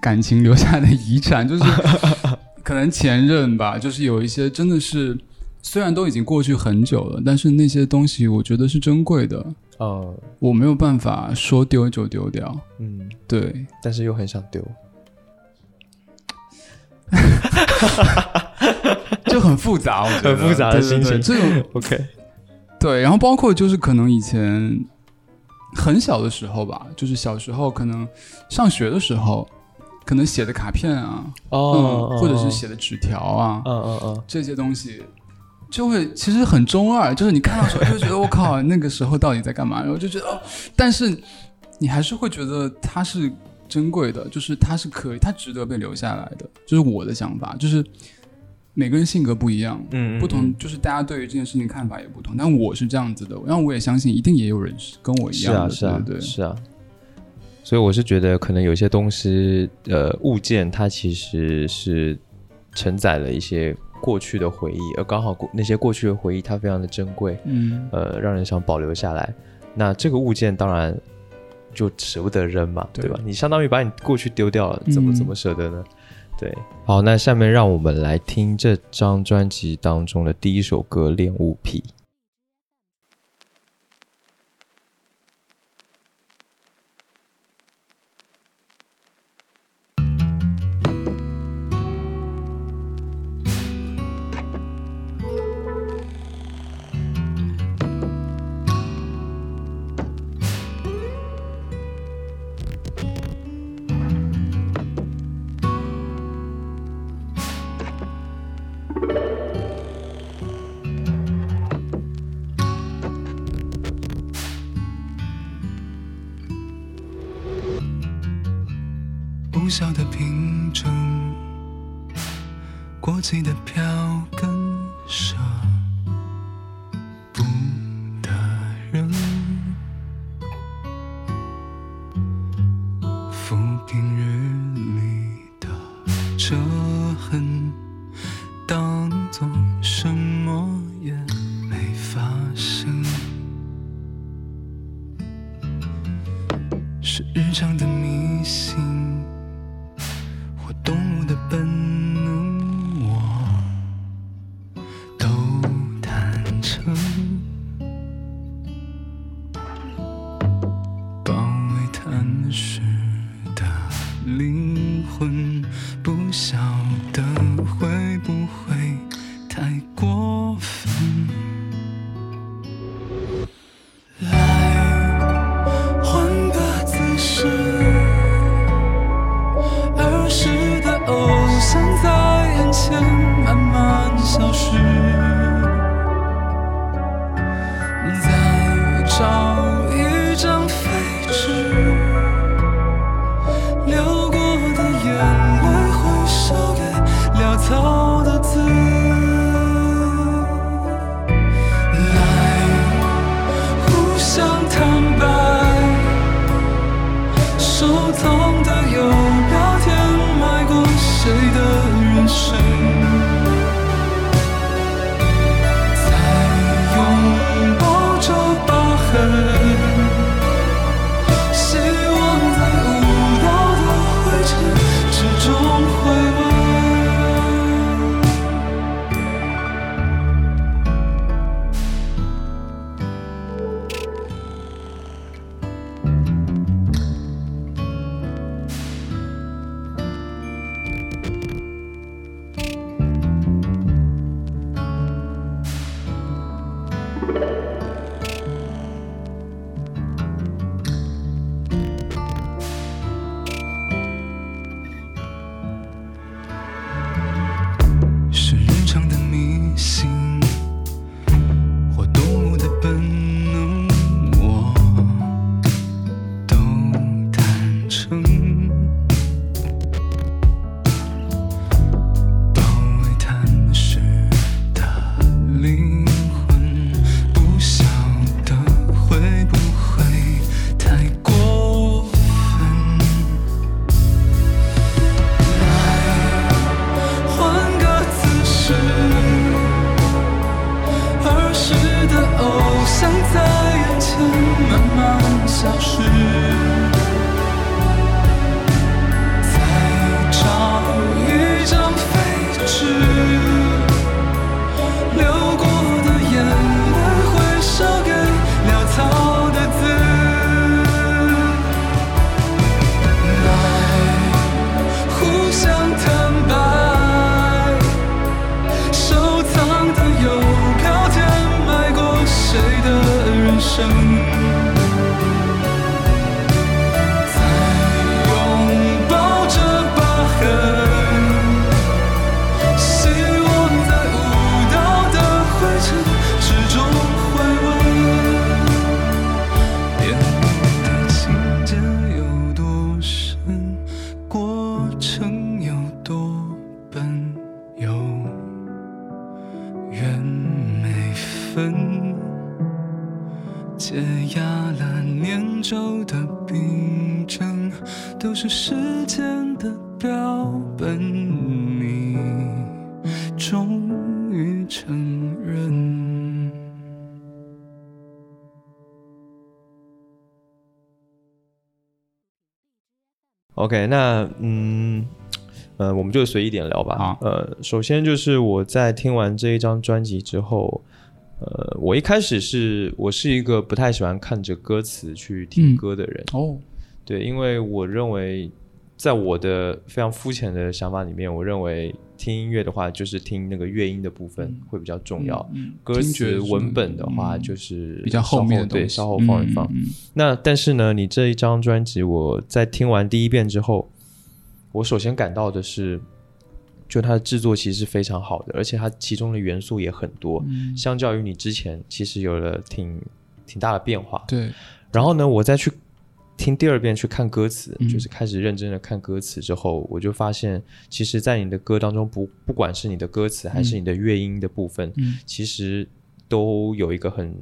[0.00, 1.64] 感情留下的遗产，就是
[2.64, 5.18] 可能前任吧，就是有一些真的是
[5.68, 9.44] 虽然都已经过去很久了，但是那些东西我觉得是珍贵的，
[9.78, 12.56] 呃我没有办法说丢就丢掉。
[12.78, 14.64] 嗯，对，但是又很想丢。
[19.26, 20.36] 就很复杂，我觉得。
[20.36, 21.20] 很复杂的心情。
[21.20, 22.04] 这种 OK，
[22.78, 24.86] 对，然后包括就是可能以前
[25.74, 28.06] 很小的时候吧，就是小时候可能
[28.48, 29.48] 上学的时候，
[30.04, 35.02] 可能写的卡片啊，哦，嗯，或者是写的纸条啊，嗯嗯嗯，这些东西。
[35.70, 39.80] 就会其实很中二，就是你看到时候就觉得我靠， 那个时候到底在干嘛？
[39.80, 40.40] 然后就觉得，哦，
[40.74, 41.16] 但是
[41.78, 43.30] 你还是会觉得它是
[43.68, 46.48] 珍贵的，就是它是可以，它值得被留下来的。
[46.66, 47.84] 就是我的想法，就是
[48.74, 56.54] 每个人性格不一样，嗯，嗯不同嗯就是大家对于这件事情看法也不同，但我是这样子的，然后我也相信一定也有人是跟我一样的，啊是啊对，是啊，
[57.64, 62.16] 所以我是觉得可能有些东西，呃，物件它其实是
[62.74, 63.74] 承载了一些
[64.06, 67.88] 过去的回忆而刚好过那些过去的回忆它非常的珍贵嗯。
[67.90, 69.34] 呃让人想保留下来。
[69.74, 70.96] 那这个物件当然
[71.74, 73.10] 就舍不得扔嘛对。
[73.10, 73.18] 吧？
[73.24, 75.84] 你相当于把你过去丢掉了怎么怎么舍得呢？
[76.38, 76.56] 对。
[76.84, 81.82] 好那下面让我们来听这张专辑当中的第一首歌恋物癖。
[373.56, 375.04] OK，那嗯
[375.78, 376.96] 呃，我们就随意点聊吧。
[376.96, 377.18] 好。
[377.20, 380.82] 呃，首先就是我在听完这一张专辑之后，
[381.40, 386.56] 呃，我一开始是我是一个不太喜欢看着歌词去听嗯歌的人，哦，
[387.04, 388.50] 对，因为我认为
[388.96, 394.60] 在我的非常肤浅的想法里面，我认为听音乐的话，就是听那个乐音的部分嗯。
[394.68, 395.48] 会比较重要。
[395.54, 399.70] 嗯，歌听觉是词文本的话，嗯就是比较后面的对，稍后放一放。
[400.14, 403.90] 那但是呢，你这一张专辑，我在听完第一遍之后，
[404.72, 406.00] 我首先感到的是，
[406.88, 410.76] 就它的制作其实是非常好的，而且它其中的元素也很多，嗯。
[410.76, 413.00] 相较于你之前其实有了挺
[413.46, 414.24] 挺大的变化。
[414.26, 414.50] 对，
[414.92, 415.70] 然后呢，我再去
[416.36, 425.88] 听第二遍去看歌词，嗯就是开始认真的看歌词之后，我就发现，其实，在你的歌当中，不不管是你的歌词还是你的乐音的部分，嗯其实
[426.28, 427.34] 都有一个很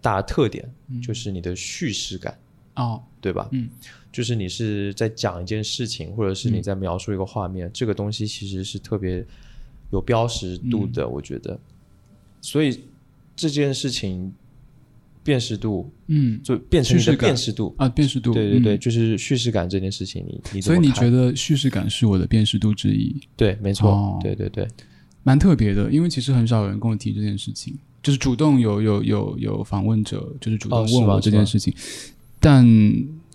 [0.00, 2.36] 大的特点，嗯就是你的叙事感。
[2.74, 3.48] 哦，对吧？
[3.52, 3.70] 嗯，
[4.12, 9.24] 就是你是在讲一件事情，或者是你在描述一个画面，这个东西其实是特别
[9.90, 11.58] 有标识度的，我觉得。
[12.42, 12.84] 所以
[13.34, 14.30] 这件事情
[15.26, 16.40] 辨识度嗯。
[16.42, 18.78] 就变成你的辨识度，啊，辨识度，对对对，嗯。
[18.78, 23.58] 就是叙事感这件事情你，你所以你觉得得叙事感是我的辨识度之一，对？
[23.60, 24.18] 没错，哦。
[24.22, 24.66] 对对对，
[25.24, 31.74] 蛮特别的，因为其实很少有人跟我提这件事情，就是主动有有有有访问者，就是主动问我这件事情，
[32.38, 32.64] 但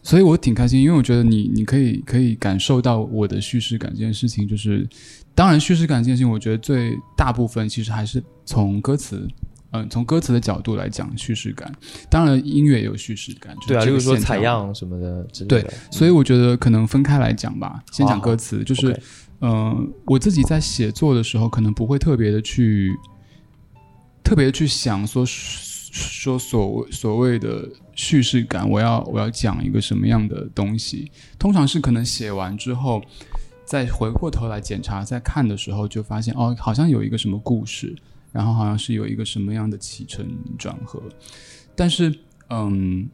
[0.02, 4.88] 所以我挺开心，因为我觉得你你可以可以感受到我的叙事感这件事情，就是
[5.36, 9.28] 当然叙事感这件事情，我觉得最大部分其实还是从歌词。
[9.72, 11.74] 嗯，从歌词的角度来讲叙事感，
[12.10, 17.82] 当然音乐也有叙事感，就是对啊，这个例如说采样什么的之类对的，所以我觉得可能分开来讲吧。
[17.92, 18.98] 先讲歌词，就是
[19.40, 22.94] 嗯，我自己在写作的时候，可能不会特别的去
[24.24, 31.10] 特别的去想说说所谓所谓的叙事感，我要我要讲一个什么样的东西。
[31.40, 33.02] 通常是可能写完之后，
[33.66, 37.96] 再回过头来检查，再看的时候，就发现哦，好像有一个什么故事，
[38.32, 41.02] 然后好像是有一个什么样的起承转合。
[41.76, 42.14] 但是，
[42.50, 43.10] 嗯，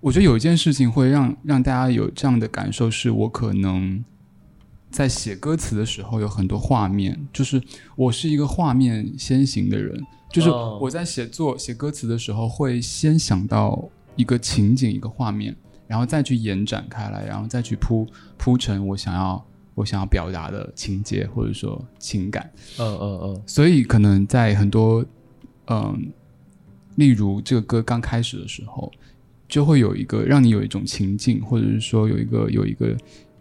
[0.00, 4.04] 我觉得有一件事情会让让大家有这样的感受，是我可能
[4.90, 7.60] 在写歌词的时候有很多画面，就是
[7.96, 19.44] 我是一个画面先行的人，就是哦我在写作写歌词的时候会先想到一个情景一个画面，然后再去延展开来，然后再去铺铺成我想要
[19.78, 22.50] 我想要表达的情节或者说情感。
[22.78, 25.06] 嗯嗯嗯，所以可能在很多，
[25.68, 26.10] 嗯，
[26.96, 28.90] 例如这个歌刚开始的时候，
[29.46, 32.96] 就会有一个让你有一种情境，或者是说有一个有一个，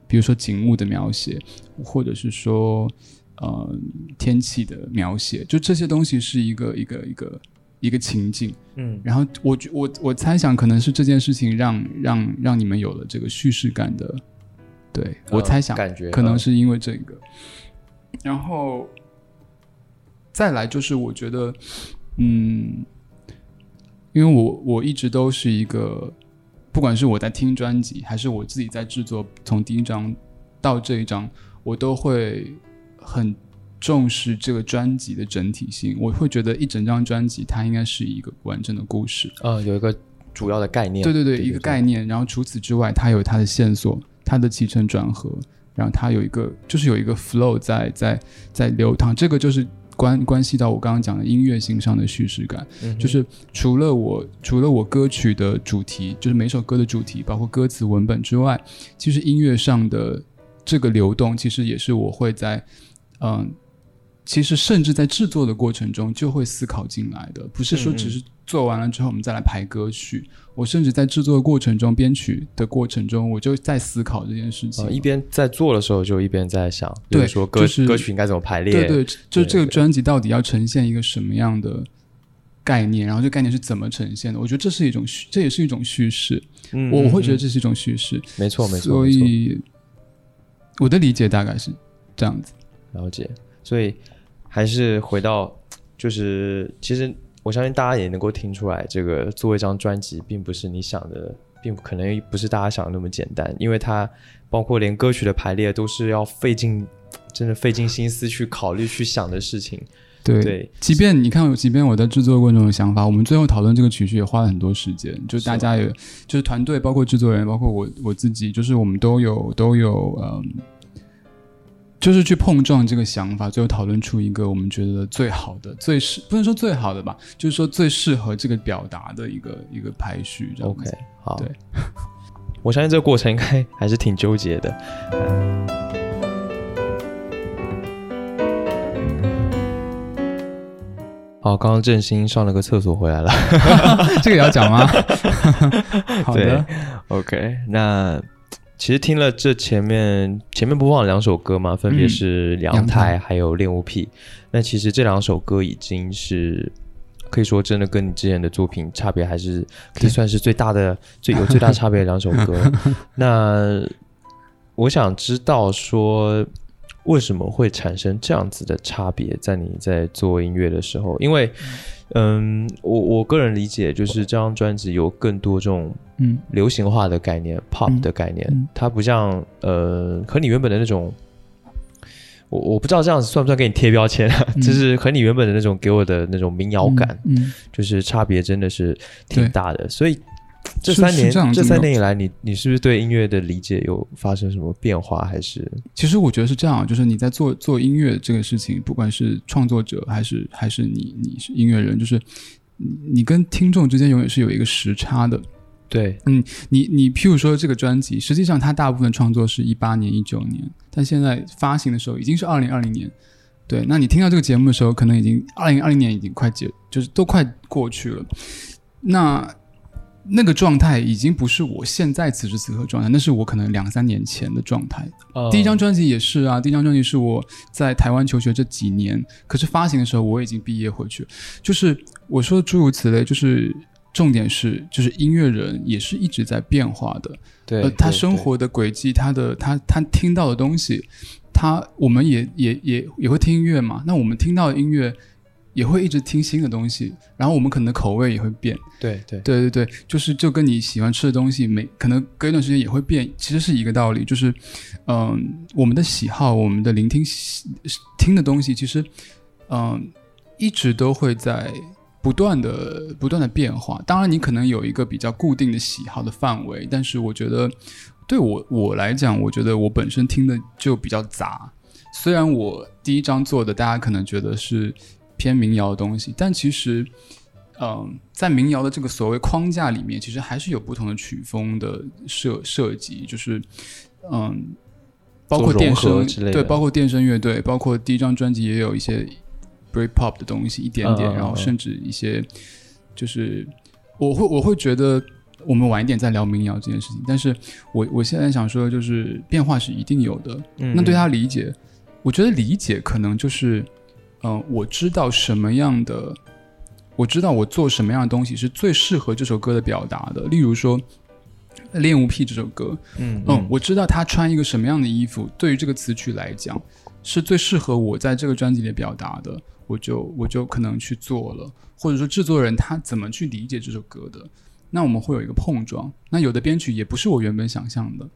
[0.07, 1.39] 比如说景物的描写，
[1.83, 2.88] 或者是说
[3.38, 3.75] 呃
[4.19, 7.41] 天气的描写，就这些东西是一个一个一个
[7.79, 8.53] 一个情境。
[8.75, 14.15] 嗯然后我觉我我猜想可能是这件事情让让让你们有了这个叙事感的，
[14.93, 17.17] 对我嗯猜想感觉嗯可能是因为这个，
[18.23, 18.88] 然后
[20.31, 21.53] 再来就是我觉得，
[22.17, 22.85] 嗯，
[24.13, 26.11] 因为我我一直都是一个，
[26.71, 30.15] 不管是我在听专辑，还是我自己在制作，从第一张
[30.61, 31.29] 到这一张，
[31.63, 32.53] 我都会
[32.97, 33.35] 很
[33.79, 35.95] 重视这个专辑的整体性。
[35.99, 39.31] 我会觉得一整张专辑它应该是一个完整的故事。
[39.41, 39.95] 呃有一个
[40.33, 42.07] 主要的概念，对对对，一个概念。
[42.07, 45.32] 然后除此之外，它有它的线索，它的起承转合，
[45.73, 48.19] 然后它有一个就是有一个 flow 在在
[48.51, 49.65] 在流淌，这个就是
[49.95, 52.67] 关关系到我刚刚讲的音乐性上的叙事感。
[52.84, 58.59] 嗯就是除了我除了我歌曲的主题，就是每首歌的主题，包括歌词文本之外，
[58.97, 60.21] 其实音乐上的
[60.65, 62.61] 这个流动，其实也是我会在
[63.21, 63.49] 嗯。
[64.28, 70.30] 其实，甚至在制作的过程中就会思考进来的，不是说只是做完了之后我们再来排歌曲。
[70.53, 74.84] 我甚至在制作的过程中、编曲的过程中，我就在思考这件事情。
[74.84, 81.82] 呃一边在做的时候就一边在想，比如对说歌、就是歌曲应该怎么排列，对对，就这个专辑到底要呈现一个什么样的
[82.65, 84.39] 概念，然后这个概念是怎么呈现的？
[84.39, 86.43] 我觉得这是一种叙，这也是一种叙事。
[86.73, 89.57] 嗯我我会觉得嗯这是一种叙事，嗯没错没错，所以
[90.80, 91.71] 我的理解大概是
[92.15, 92.51] 这样子。
[92.93, 93.30] 了解，
[93.63, 93.93] 所以
[94.57, 95.55] 还是回到，
[95.99, 101.31] 就是其实我相信大家也能够听出来，这个做一张专辑，并不是你想的，
[101.61, 104.09] 并不可能不是大家想的那么简单，因为它
[104.49, 106.83] 包括连歌曲的排列都是要费尽，
[107.31, 109.79] 真的费尽心思去考虑、去想的事情。
[110.25, 115.87] 对，对，即便你看，即便我在制作过程中的想法，我们最后讨论这个曲序也花了很多时间，就大家也
[116.25, 120.43] 就是团队，包括制作人，包括我我自己，就是我们都有都有嗯。
[121.99, 130.53] 就是去碰撞这个想法，最后讨论出一个我们觉得最好的、最适不能说最好的吧，就是说最适合这个表达的一个一个排序。
[130.55, 131.35] 这样子 OK，好。
[131.37, 131.47] 对，
[132.61, 134.71] 我相信这个过程应该还是挺纠结的。
[141.41, 143.31] 好，刚刚振兴上了个厕所回来了。
[144.21, 144.85] 这个也要讲吗？
[146.25, 146.65] 好对的
[147.07, 148.21] ，OK，那
[148.78, 154.05] 其实听了这前面前面播放两首歌嘛，分别嗯是《阳阳台》还有《恋物癖》。
[154.51, 156.71] 那其实这两首歌已经是
[157.30, 162.71] 可以说真的跟你之前的作品差别还是可以算是最大的、最有最大差别的两首歌。
[163.15, 163.82] 那
[164.75, 166.45] 我想知道说。
[167.03, 169.34] 为什么会产生这样子的差别？
[169.39, 171.80] 在你在做音乐的时候，因为，嗯，
[172.81, 176.37] 我我个人理解就是这张专辑有更多这种嗯。
[176.51, 178.01] 流行化的概念，pop 嗯。
[178.01, 178.67] 的概念，嗯。
[178.73, 181.13] 它不像呃和你原本的那种，
[182.49, 184.47] 我我不知道这样子算不算给你贴标签啊？
[184.55, 184.61] 嗯。
[184.61, 188.97] 就是和你原本的那种给我的那种民谣感，嗯，就是差别真的是
[189.27, 189.87] 挺大的。
[189.89, 190.17] 所以
[190.82, 195.26] 这是三年这样这三年以来，你你是不是对音乐的理解有发生什么变化？
[195.26, 202.20] 还是其实我觉得是这样，就是你在做做音乐这个事情，不管是创作者还是还是你你是音乐人，就是
[202.78, 205.41] 你你跟听众之间永远是有一个时差的。
[205.89, 210.61] 对嗯你你譬如说这个专辑，实际上它大部分创作是一八年、一九年，
[210.91, 213.09] 但现在发行的时候已经是二零二零年。
[213.68, 218.26] 对，那你听到这个节目的时候，可能已经二零二零年已经快结，就是都快过去了。
[219.01, 219.45] 那
[220.30, 225.07] 那个状态已经不是我现在此时此刻状态，那是我可能两三年前的状态。
[225.51, 231.25] 第一张专辑也是啊，第一张专辑是我在台湾求学这几年，可是发行的时候我已经毕业回去，
[231.61, 231.97] 就是
[232.28, 233.75] 我说诸如此类，就是
[234.13, 237.32] 重点是，就是音乐人也是一直在变化的，
[237.65, 241.07] 对呃，他生活的轨迹，他的他他听到的东西，
[241.53, 245.13] 他我们也也也也会听音乐嘛，那我们听到的音乐
[245.78, 254.25] 也会一直听新的东西，然后我们可能口味也会变，对对对对对，就是就跟你喜欢吃的东西，每可能隔一段时间也会变，其实是一个道理。
[254.25, 254.51] 就是，
[255.05, 257.69] 嗯、我们的喜好，我们的聆听喜
[258.17, 259.05] 听的东西，其实，
[259.69, 260.11] 嗯、
[260.57, 261.71] 一直都会在
[262.23, 264.01] 不断的不断的变化。
[264.07, 267.69] 当然，你可能有一个比较固定的喜好的范围，但是我觉得，
[268.28, 271.71] 对我我来讲，我觉得我本身听的就比较杂。
[272.11, 274.91] 虽然我第一张做的，大家可能觉得是
[275.38, 277.05] 偏民谣的东西，但其实。
[277.79, 283.61] 嗯，在民谣的这个所谓框架里面，其实还是有不同的曲风的设设计，就是
[284.31, 284.69] 嗯，
[285.47, 289.23] 包括电声对，包括电声乐队，包括第一张专辑也有一些
[289.93, 292.43] break pop 的东西，一点点，然后甚至一些
[293.13, 293.67] 就是
[294.17, 295.23] 我会我会觉得
[295.63, 297.55] 我们晚一点再聊民谣这件事情，但是
[297.93, 301.71] 我我现在想说，就是变化是一定有的，嗯那对他理解，
[302.23, 303.85] 我觉得理解可能就是，
[304.43, 306.33] 嗯、我知道什么样的，
[307.15, 310.43] 我知道我做什么样的东西是最适合这首歌的表达的。
[310.47, 310.99] 例如说，
[311.93, 316.79] 《恋物癖》这首歌，嗯嗯，我知道他穿一个什么样的衣服，对于这个词曲来讲，
[317.23, 324.45] 是最适合我在这个专辑里表达的，我就我就可能去做了，或者说制作人他怎么去理解这首歌的，
[324.89, 326.11] 那我们会有一个碰撞。
[326.29, 328.27] 那有的编曲也不是我原本想象的。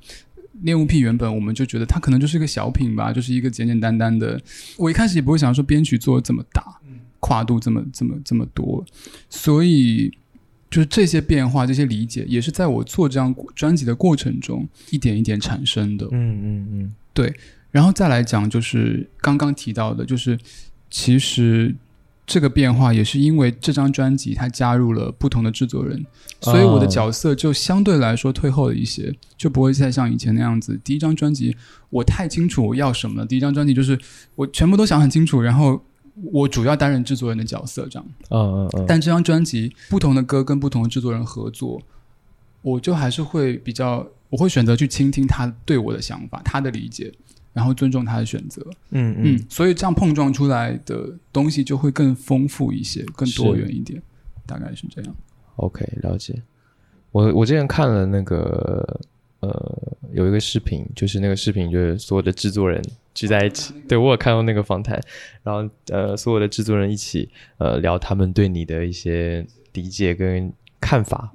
[0.62, 4.40] 恋物癖原本我们就觉得它可能就是一个小品吧，就是一个简简单单的。
[4.78, 6.64] 我一开始也不会想说编曲做得这么大，
[7.20, 8.86] 跨度这么这么这么多，
[9.30, 10.12] 所以
[10.70, 16.06] 就是这些变化、这些理解，也是在我做这张专辑的过程中一点一点产生的。
[16.12, 17.34] 嗯嗯嗯对
[17.72, 20.38] 然后再来讲，就是刚刚提到的，就是
[20.90, 21.74] 其实
[22.32, 26.06] 这个变化也是因为这张专辑它加入了不同的制作人，
[26.40, 30.80] 所以我的哦角色就相对来说退后了一些，就不会再像以前那样子。
[30.82, 31.56] 第一张专辑
[31.90, 34.00] 我太清楚我要什么了，第一张专辑就是
[34.36, 35.84] 我全部都想很清楚，然后
[36.32, 38.08] 我主要担任制作人的角色这样。
[38.30, 41.82] 嗯嗯嗯，但这张专辑不同的歌跟不同的制作人合作，
[42.62, 47.12] 我就还是会比较，我会选择去倾听他对我的想法、他的理解，
[47.54, 48.62] 然后尊重他的选择。
[48.90, 54.02] 嗯嗯嗯，所以这样碰撞出来的东西就会更丰富一些，更多元一点，
[54.46, 55.16] 大概是这样。
[55.58, 56.42] OK，了解。
[57.12, 59.00] 我我之前看了那个
[59.42, 62.82] 呃有一个视频，就是那个视频就是所有的制作人
[63.14, 64.98] 聚在一起，对我有看到那个访谈，
[65.44, 71.32] 然后呃所有的制作人一起呃聊他们对你的一些理解跟看法。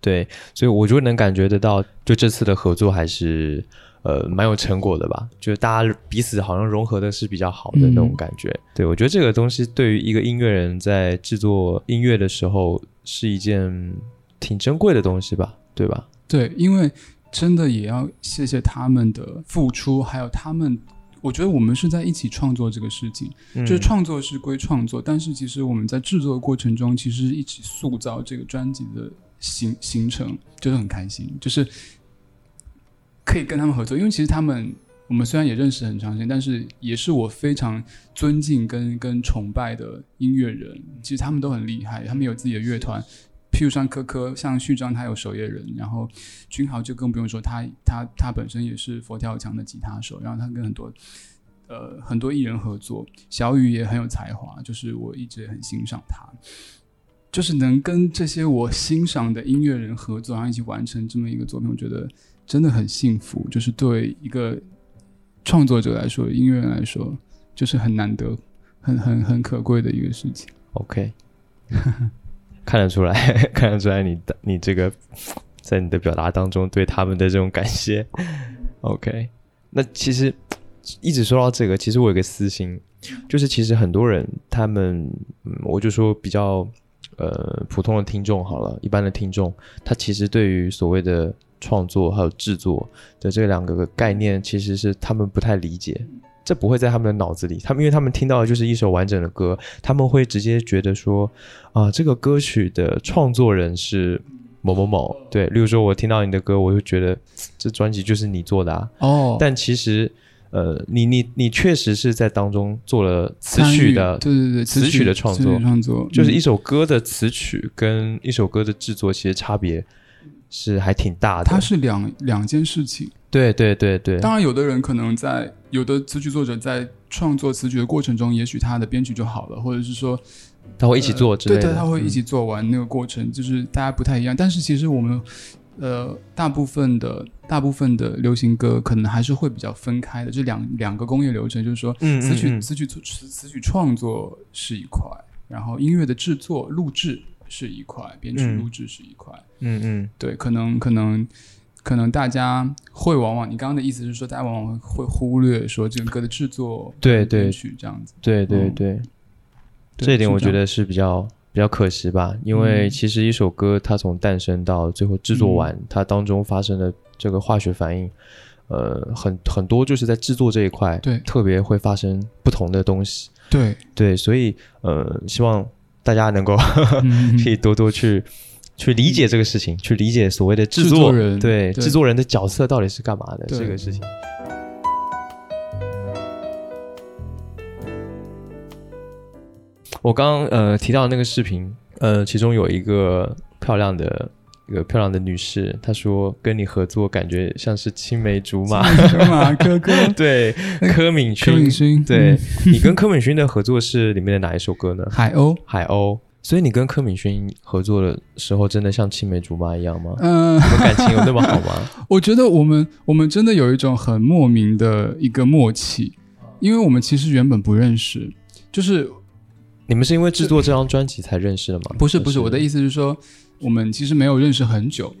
[0.00, 3.64] 对，所以我就能感觉得到，就这次的合作还是
[4.02, 8.54] 呃蛮有成果的吧，就是大家彼此好像融合的是比较好的那种嗯感觉。
[8.74, 13.94] 对我觉得这个东西对于一个音乐人在制作音乐的时候是一件
[14.40, 16.06] 挺珍贵的东西吧，对吧？
[16.28, 16.90] 对，因为
[17.30, 20.78] 真的也要谢谢他们的付出，还有他们。
[21.20, 31.64] 我觉得我们是在一起创作这个事情，嗯就是创作是归创作，但是其实我们在制作的过程中，其实一起塑造这个专辑的形形成，就是很开心，就是
[33.32, 34.74] 可以跟他们合作，因为其实他们
[35.08, 37.82] 我们虽然也认识很长时间，但是也是我非常
[38.14, 40.78] 尊敬跟跟崇拜的音乐人。
[41.00, 43.02] 其实他们都很厉害，他们有自己的乐团，
[43.50, 46.06] 譬如像科科，像序章他有守夜人，然后
[46.50, 50.92] 君豪就更不用说，他他他本身也是佛跳墙的吉他手，然后他跟很多
[51.68, 56.30] 呃很多艺人合作，小雨也很有才华，就是我一直很欣赏他。
[57.30, 62.06] 就是能跟这些我欣赏的音乐人合作，然后一起完成这么一个作品，我觉得
[62.46, 63.46] 真的很幸福。
[63.50, 64.58] 就是对一个
[65.44, 67.16] 创作者来说，音乐人来说，
[67.54, 68.36] 就是很难得、
[68.80, 70.48] 很很很可贵的一个事情。
[70.72, 71.12] OK，
[72.64, 73.14] 看得出来，
[73.52, 74.90] 看得出来你的你这个
[75.60, 78.06] 在你的表达当中对他们的这种感谢。
[78.82, 79.28] OK，
[79.70, 80.32] 那其实
[81.00, 82.80] 一直说到这个，其实我有个私心，
[83.28, 85.08] 就是其实很多人他们，
[85.44, 86.66] 嗯，我就说比较
[87.16, 91.32] 呃普通的听众好了，一般的听众，他其实对于所谓的
[91.62, 92.86] 创作还有制作
[93.20, 96.04] 的这两个概念，其实是他们不太理解。
[96.44, 101.30] 这不会在他们的脑子里，他们因为他们听到的就是一首完整的歌，他们会直接觉得说，
[101.72, 104.20] 啊，这个歌曲的创作人是
[104.60, 107.16] 某某某，对，例如说我听到你的歌，我就觉得
[107.56, 109.36] 这专辑就是你做的啊，哦。
[109.38, 110.10] 但其实，
[110.50, 115.56] 呃，你你你确实是在当中做了词曲的，对对对，词曲的创作。
[115.60, 119.84] 创作就是一嗯首歌的词曲跟一首歌的制作，其实差别
[120.52, 121.44] 是还挺大的。
[121.44, 123.10] 它是两两件事情。
[123.30, 130.20] 对对对对，当然，有的人可能在有的词曲作者在创作词曲的过程中，也许他的编曲就好了，或者是说
[130.78, 134.36] 他会一起做之类的，对对，他会一嗯起做完那个过程，就是大家不太一样。
[134.36, 135.18] 但是其实我们
[135.78, 145.08] 呃大部分的大部分的流行歌可能还是会比较分开的，这两两个工业流程，就是说词曲嗯词曲词词曲创作是一块，
[145.48, 147.22] 然后音乐的制作录制
[147.52, 148.56] 是一块，编曲嗯。
[148.56, 149.30] 录制是一块。
[149.58, 150.10] 嗯嗯。
[150.16, 151.28] 对，可能可能
[151.82, 157.50] 可能大家会往往，你刚刚的意思是说，大家往往会忽略说这个歌的制作、对对。
[157.76, 158.14] 这样子。
[158.22, 158.74] 对对嗯。
[158.74, 159.00] 对，
[159.98, 161.20] 对这一点我觉得是比较
[161.52, 162.90] 比较可惜吧，因为嗯。
[162.90, 168.10] 其实一首歌它从诞生到最后制作完，它当中发生的这个化学反应，
[168.68, 171.18] 呃，很很多就是在制作这一块，对。
[171.26, 175.66] 特别会发生不同的东西，对，对，所以呃，希望
[176.02, 176.56] 大家能够
[177.02, 178.22] 嗯 可以多多去。
[178.74, 184.00] 去理解这个事情，去理解所谓的制制作作人对对制作人的角色到底是干嘛的这个事情。
[190.00, 194.41] 我刚刚呃提到那个视频，呃，其中有一个漂亮的一
[194.72, 198.82] 个漂亮的女士，她说跟你合作感觉像是青梅竹马，
[199.28, 202.38] 马 哥哥，对，柯敏柯敏勋，勋，对嗯
[202.72, 205.06] 你跟柯敏勋的合作是里面的哪一首歌呢？
[205.10, 206.18] 海鸥，海鸥。
[206.44, 210.12] 所以你跟柯敏勋合作的时候，真的像青梅竹马一样吗？
[210.18, 211.88] 嗯、你们感情有那么好吗？
[212.10, 216.14] 我觉得我们我们真的有一种很莫名的一个默契，
[216.58, 218.28] 因为我们其实原本不认识，
[218.72, 219.08] 就是
[219.86, 221.94] 你们是因为制作这张专辑才认识的吗？
[221.96, 223.16] 不是不是，我的意思是说，
[223.62, 225.14] 我们其实没有认识很久。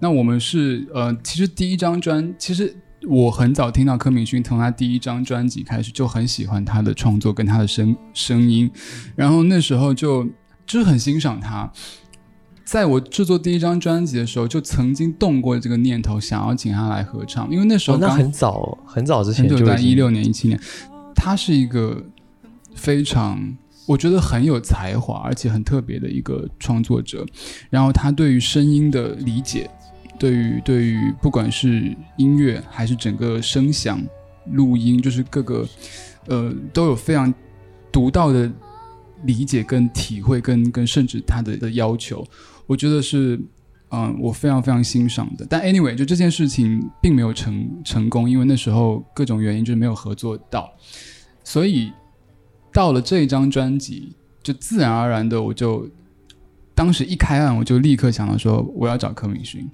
[0.00, 2.74] 那我们是呃，其实第一张专，其实
[3.08, 8.70] 我很早听到柯敏勋从他第一张专辑开始就很喜欢他的创作跟他的声声音，
[9.14, 10.24] 然后那时候就
[10.66, 11.72] 就是很欣赏他。
[12.64, 20.58] 在我制作第一张专辑的时候，就曾经动过这个念头，想要请他来合唱，因为那时候哦，那很早很早之前，就在一六年、一七年，
[21.14, 22.02] 他是一个
[22.74, 23.54] 非常
[23.86, 27.24] 我觉得很有才华，而且很特别的一个创作者。
[27.70, 29.70] 然后他对于声音的理解，
[30.18, 34.02] 对于对于不管是音乐还是整个声响、
[34.52, 35.66] 录音，就是各个
[36.26, 37.32] 呃都有非常
[37.92, 38.50] 独到的
[39.24, 42.26] 理解跟体会跟跟甚至他的的要求，
[42.66, 43.40] 我觉得是。
[43.90, 50.68] 嗯，我非常非常欣赏的，但 anyway，就这件事情并没有成成功，因为那时候各种原因就是没有合作到，
[51.44, 51.92] 所以
[52.74, 54.12] 到了这一张专辑，
[54.42, 55.88] 就自然而然的我就
[56.74, 59.64] 当时一开案，我就立刻想到说我要找柯敏勋，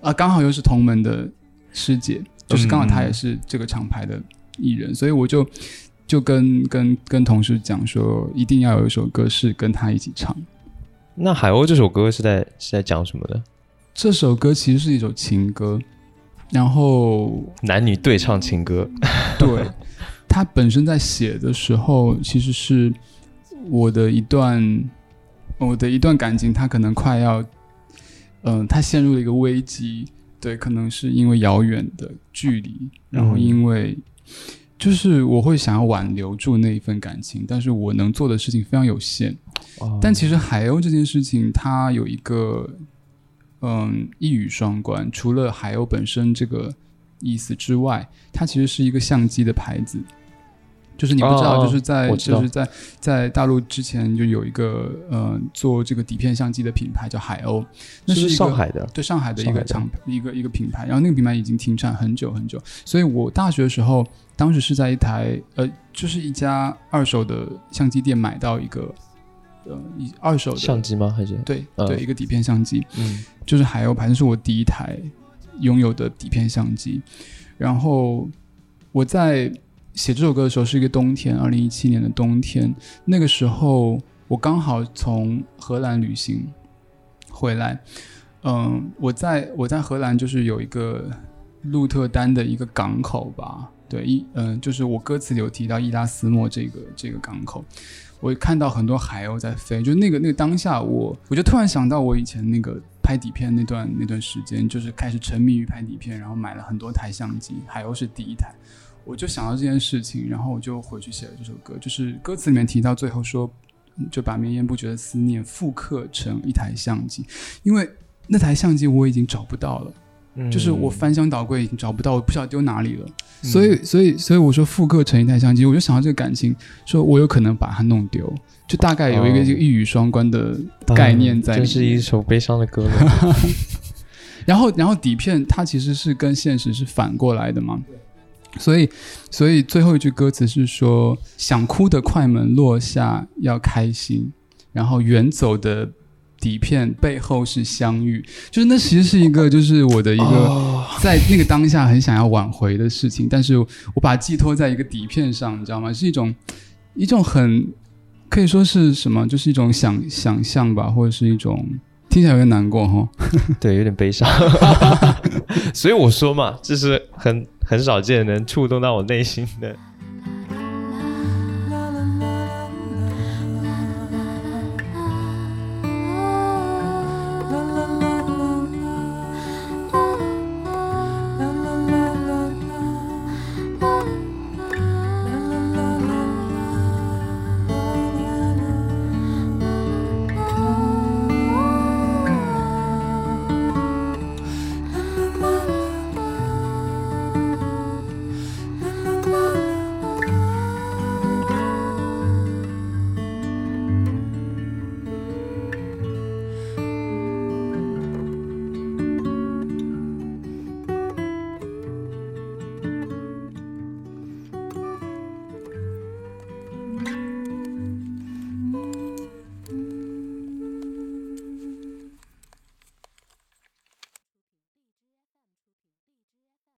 [0.00, 1.28] 啊，刚好又是同门的
[1.72, 4.20] 师姐，就是刚好她也是这个厂牌的
[4.58, 5.48] 艺人，所以我就
[6.04, 10.36] 就跟跟跟同事讲说，一定要有一首歌是跟她一起唱。
[11.14, 13.40] 那海鸥这首歌是在是在讲什么的？
[13.94, 15.78] 这首歌其实是一首情歌，
[16.50, 18.90] 然后男女对唱情歌。
[19.38, 19.64] 对
[20.28, 22.92] 他本身在写的时候，其实是
[23.68, 24.84] 我的一段
[25.58, 27.44] 我的一段感情，他可能快要，
[28.42, 30.06] 嗯、他陷入了一个危机，
[30.40, 33.96] 对，可能是因为遥远的距离，然后嗯因为。
[34.78, 39.34] 就是我会想要挽留住那一份感情，但是我能做的事情非常有限。
[39.78, 42.68] 哦但其实海鸥这件事情，它有一个
[43.62, 46.70] 嗯一语双关，除了海鸥本身这个
[47.20, 49.98] 意思之外，它其实是一个相机的牌子。
[50.98, 52.66] 就是你不知道，哦就是在就是在
[52.98, 57.62] 在大陆之前就有一个呃做这个底片相机的品牌叫海鸥，
[58.06, 64.06] 那是一个上海的，对上海的一个厂一个一个品牌，然后那个品牌已经停产很久很久，所以我大学的时候，
[64.36, 68.90] 当时是在一台呃，就是一家二手的相机店买到一个
[69.66, 71.12] 呃一二手的相机吗？
[71.14, 71.86] 还是对、嗯。
[71.86, 73.22] 对一个底片相机，嗯。
[73.44, 74.98] 就是海鸥牌，那是我第一台
[75.60, 77.00] 拥有的底片相机。
[77.58, 78.28] 然后
[78.92, 79.52] 我在
[79.94, 83.98] 写这首歌的时候是一个冬天，二零一七年的冬天，那个时候
[84.28, 86.46] 我刚好从荷兰旅行
[87.30, 87.80] 回来。
[88.42, 91.10] 嗯，我在我在荷兰就是有一个
[91.62, 97.64] 鹿特丹的一个港口吧，对，一嗯、就是我歌词里有提到伊拉斯莫这个这个港口，
[98.20, 108.52] 我看到很多海鸥在飞，就那个那个当下我，我就突然想到我以前那个拍底片那段那段时间，就是开始沉迷于拍底片，然后买了很多台相机，海鸥是第一台，
[109.04, 113.48] 我就想到这件事情，然后我就回去写了这首歌，就是歌词里面提到最后说，
[113.94, 117.24] 嗯就把绵延不绝的思念复刻成一台相机，
[117.62, 117.88] 因为
[118.26, 119.92] 那台相机我已经找不到了。
[120.38, 123.06] 嗯就是我翻箱倒柜已经找不到，我不晓得丢哪里了。
[123.42, 126.54] 嗯所以，所以，所以我说复刻成一台相机，我就想到这个感情，
[126.84, 128.30] 说我有可能把它弄丢，
[128.68, 130.58] 就大概有一个哦这个一语双关的
[130.94, 131.66] 概念在里面。
[131.66, 133.36] 真是一首悲伤的歌了。
[134.46, 137.80] 然后，然后底片它其实是跟现实是反过来的嘛，
[138.58, 138.88] 所以，
[139.30, 144.32] 所以最后一句歌词是说：想哭的快门落下要开心，
[144.72, 145.90] 然后远走的
[146.38, 150.24] 底片背后是相遇，就是那其实是一个就是我的一个。
[150.24, 155.92] 哦在那个当下很想要挽回的事情，但是我把它寄托在一个底片上，你知道吗？
[155.92, 156.34] 是一种
[156.94, 157.68] 一种很
[158.28, 161.64] 可以说是什么，就是一种想想象吧，或者是一种
[162.08, 163.08] 听起来有点难过哈。
[163.60, 164.28] 对，有点悲伤。
[165.74, 169.74] 所以我说嘛，这是很很少见能触动到我内心的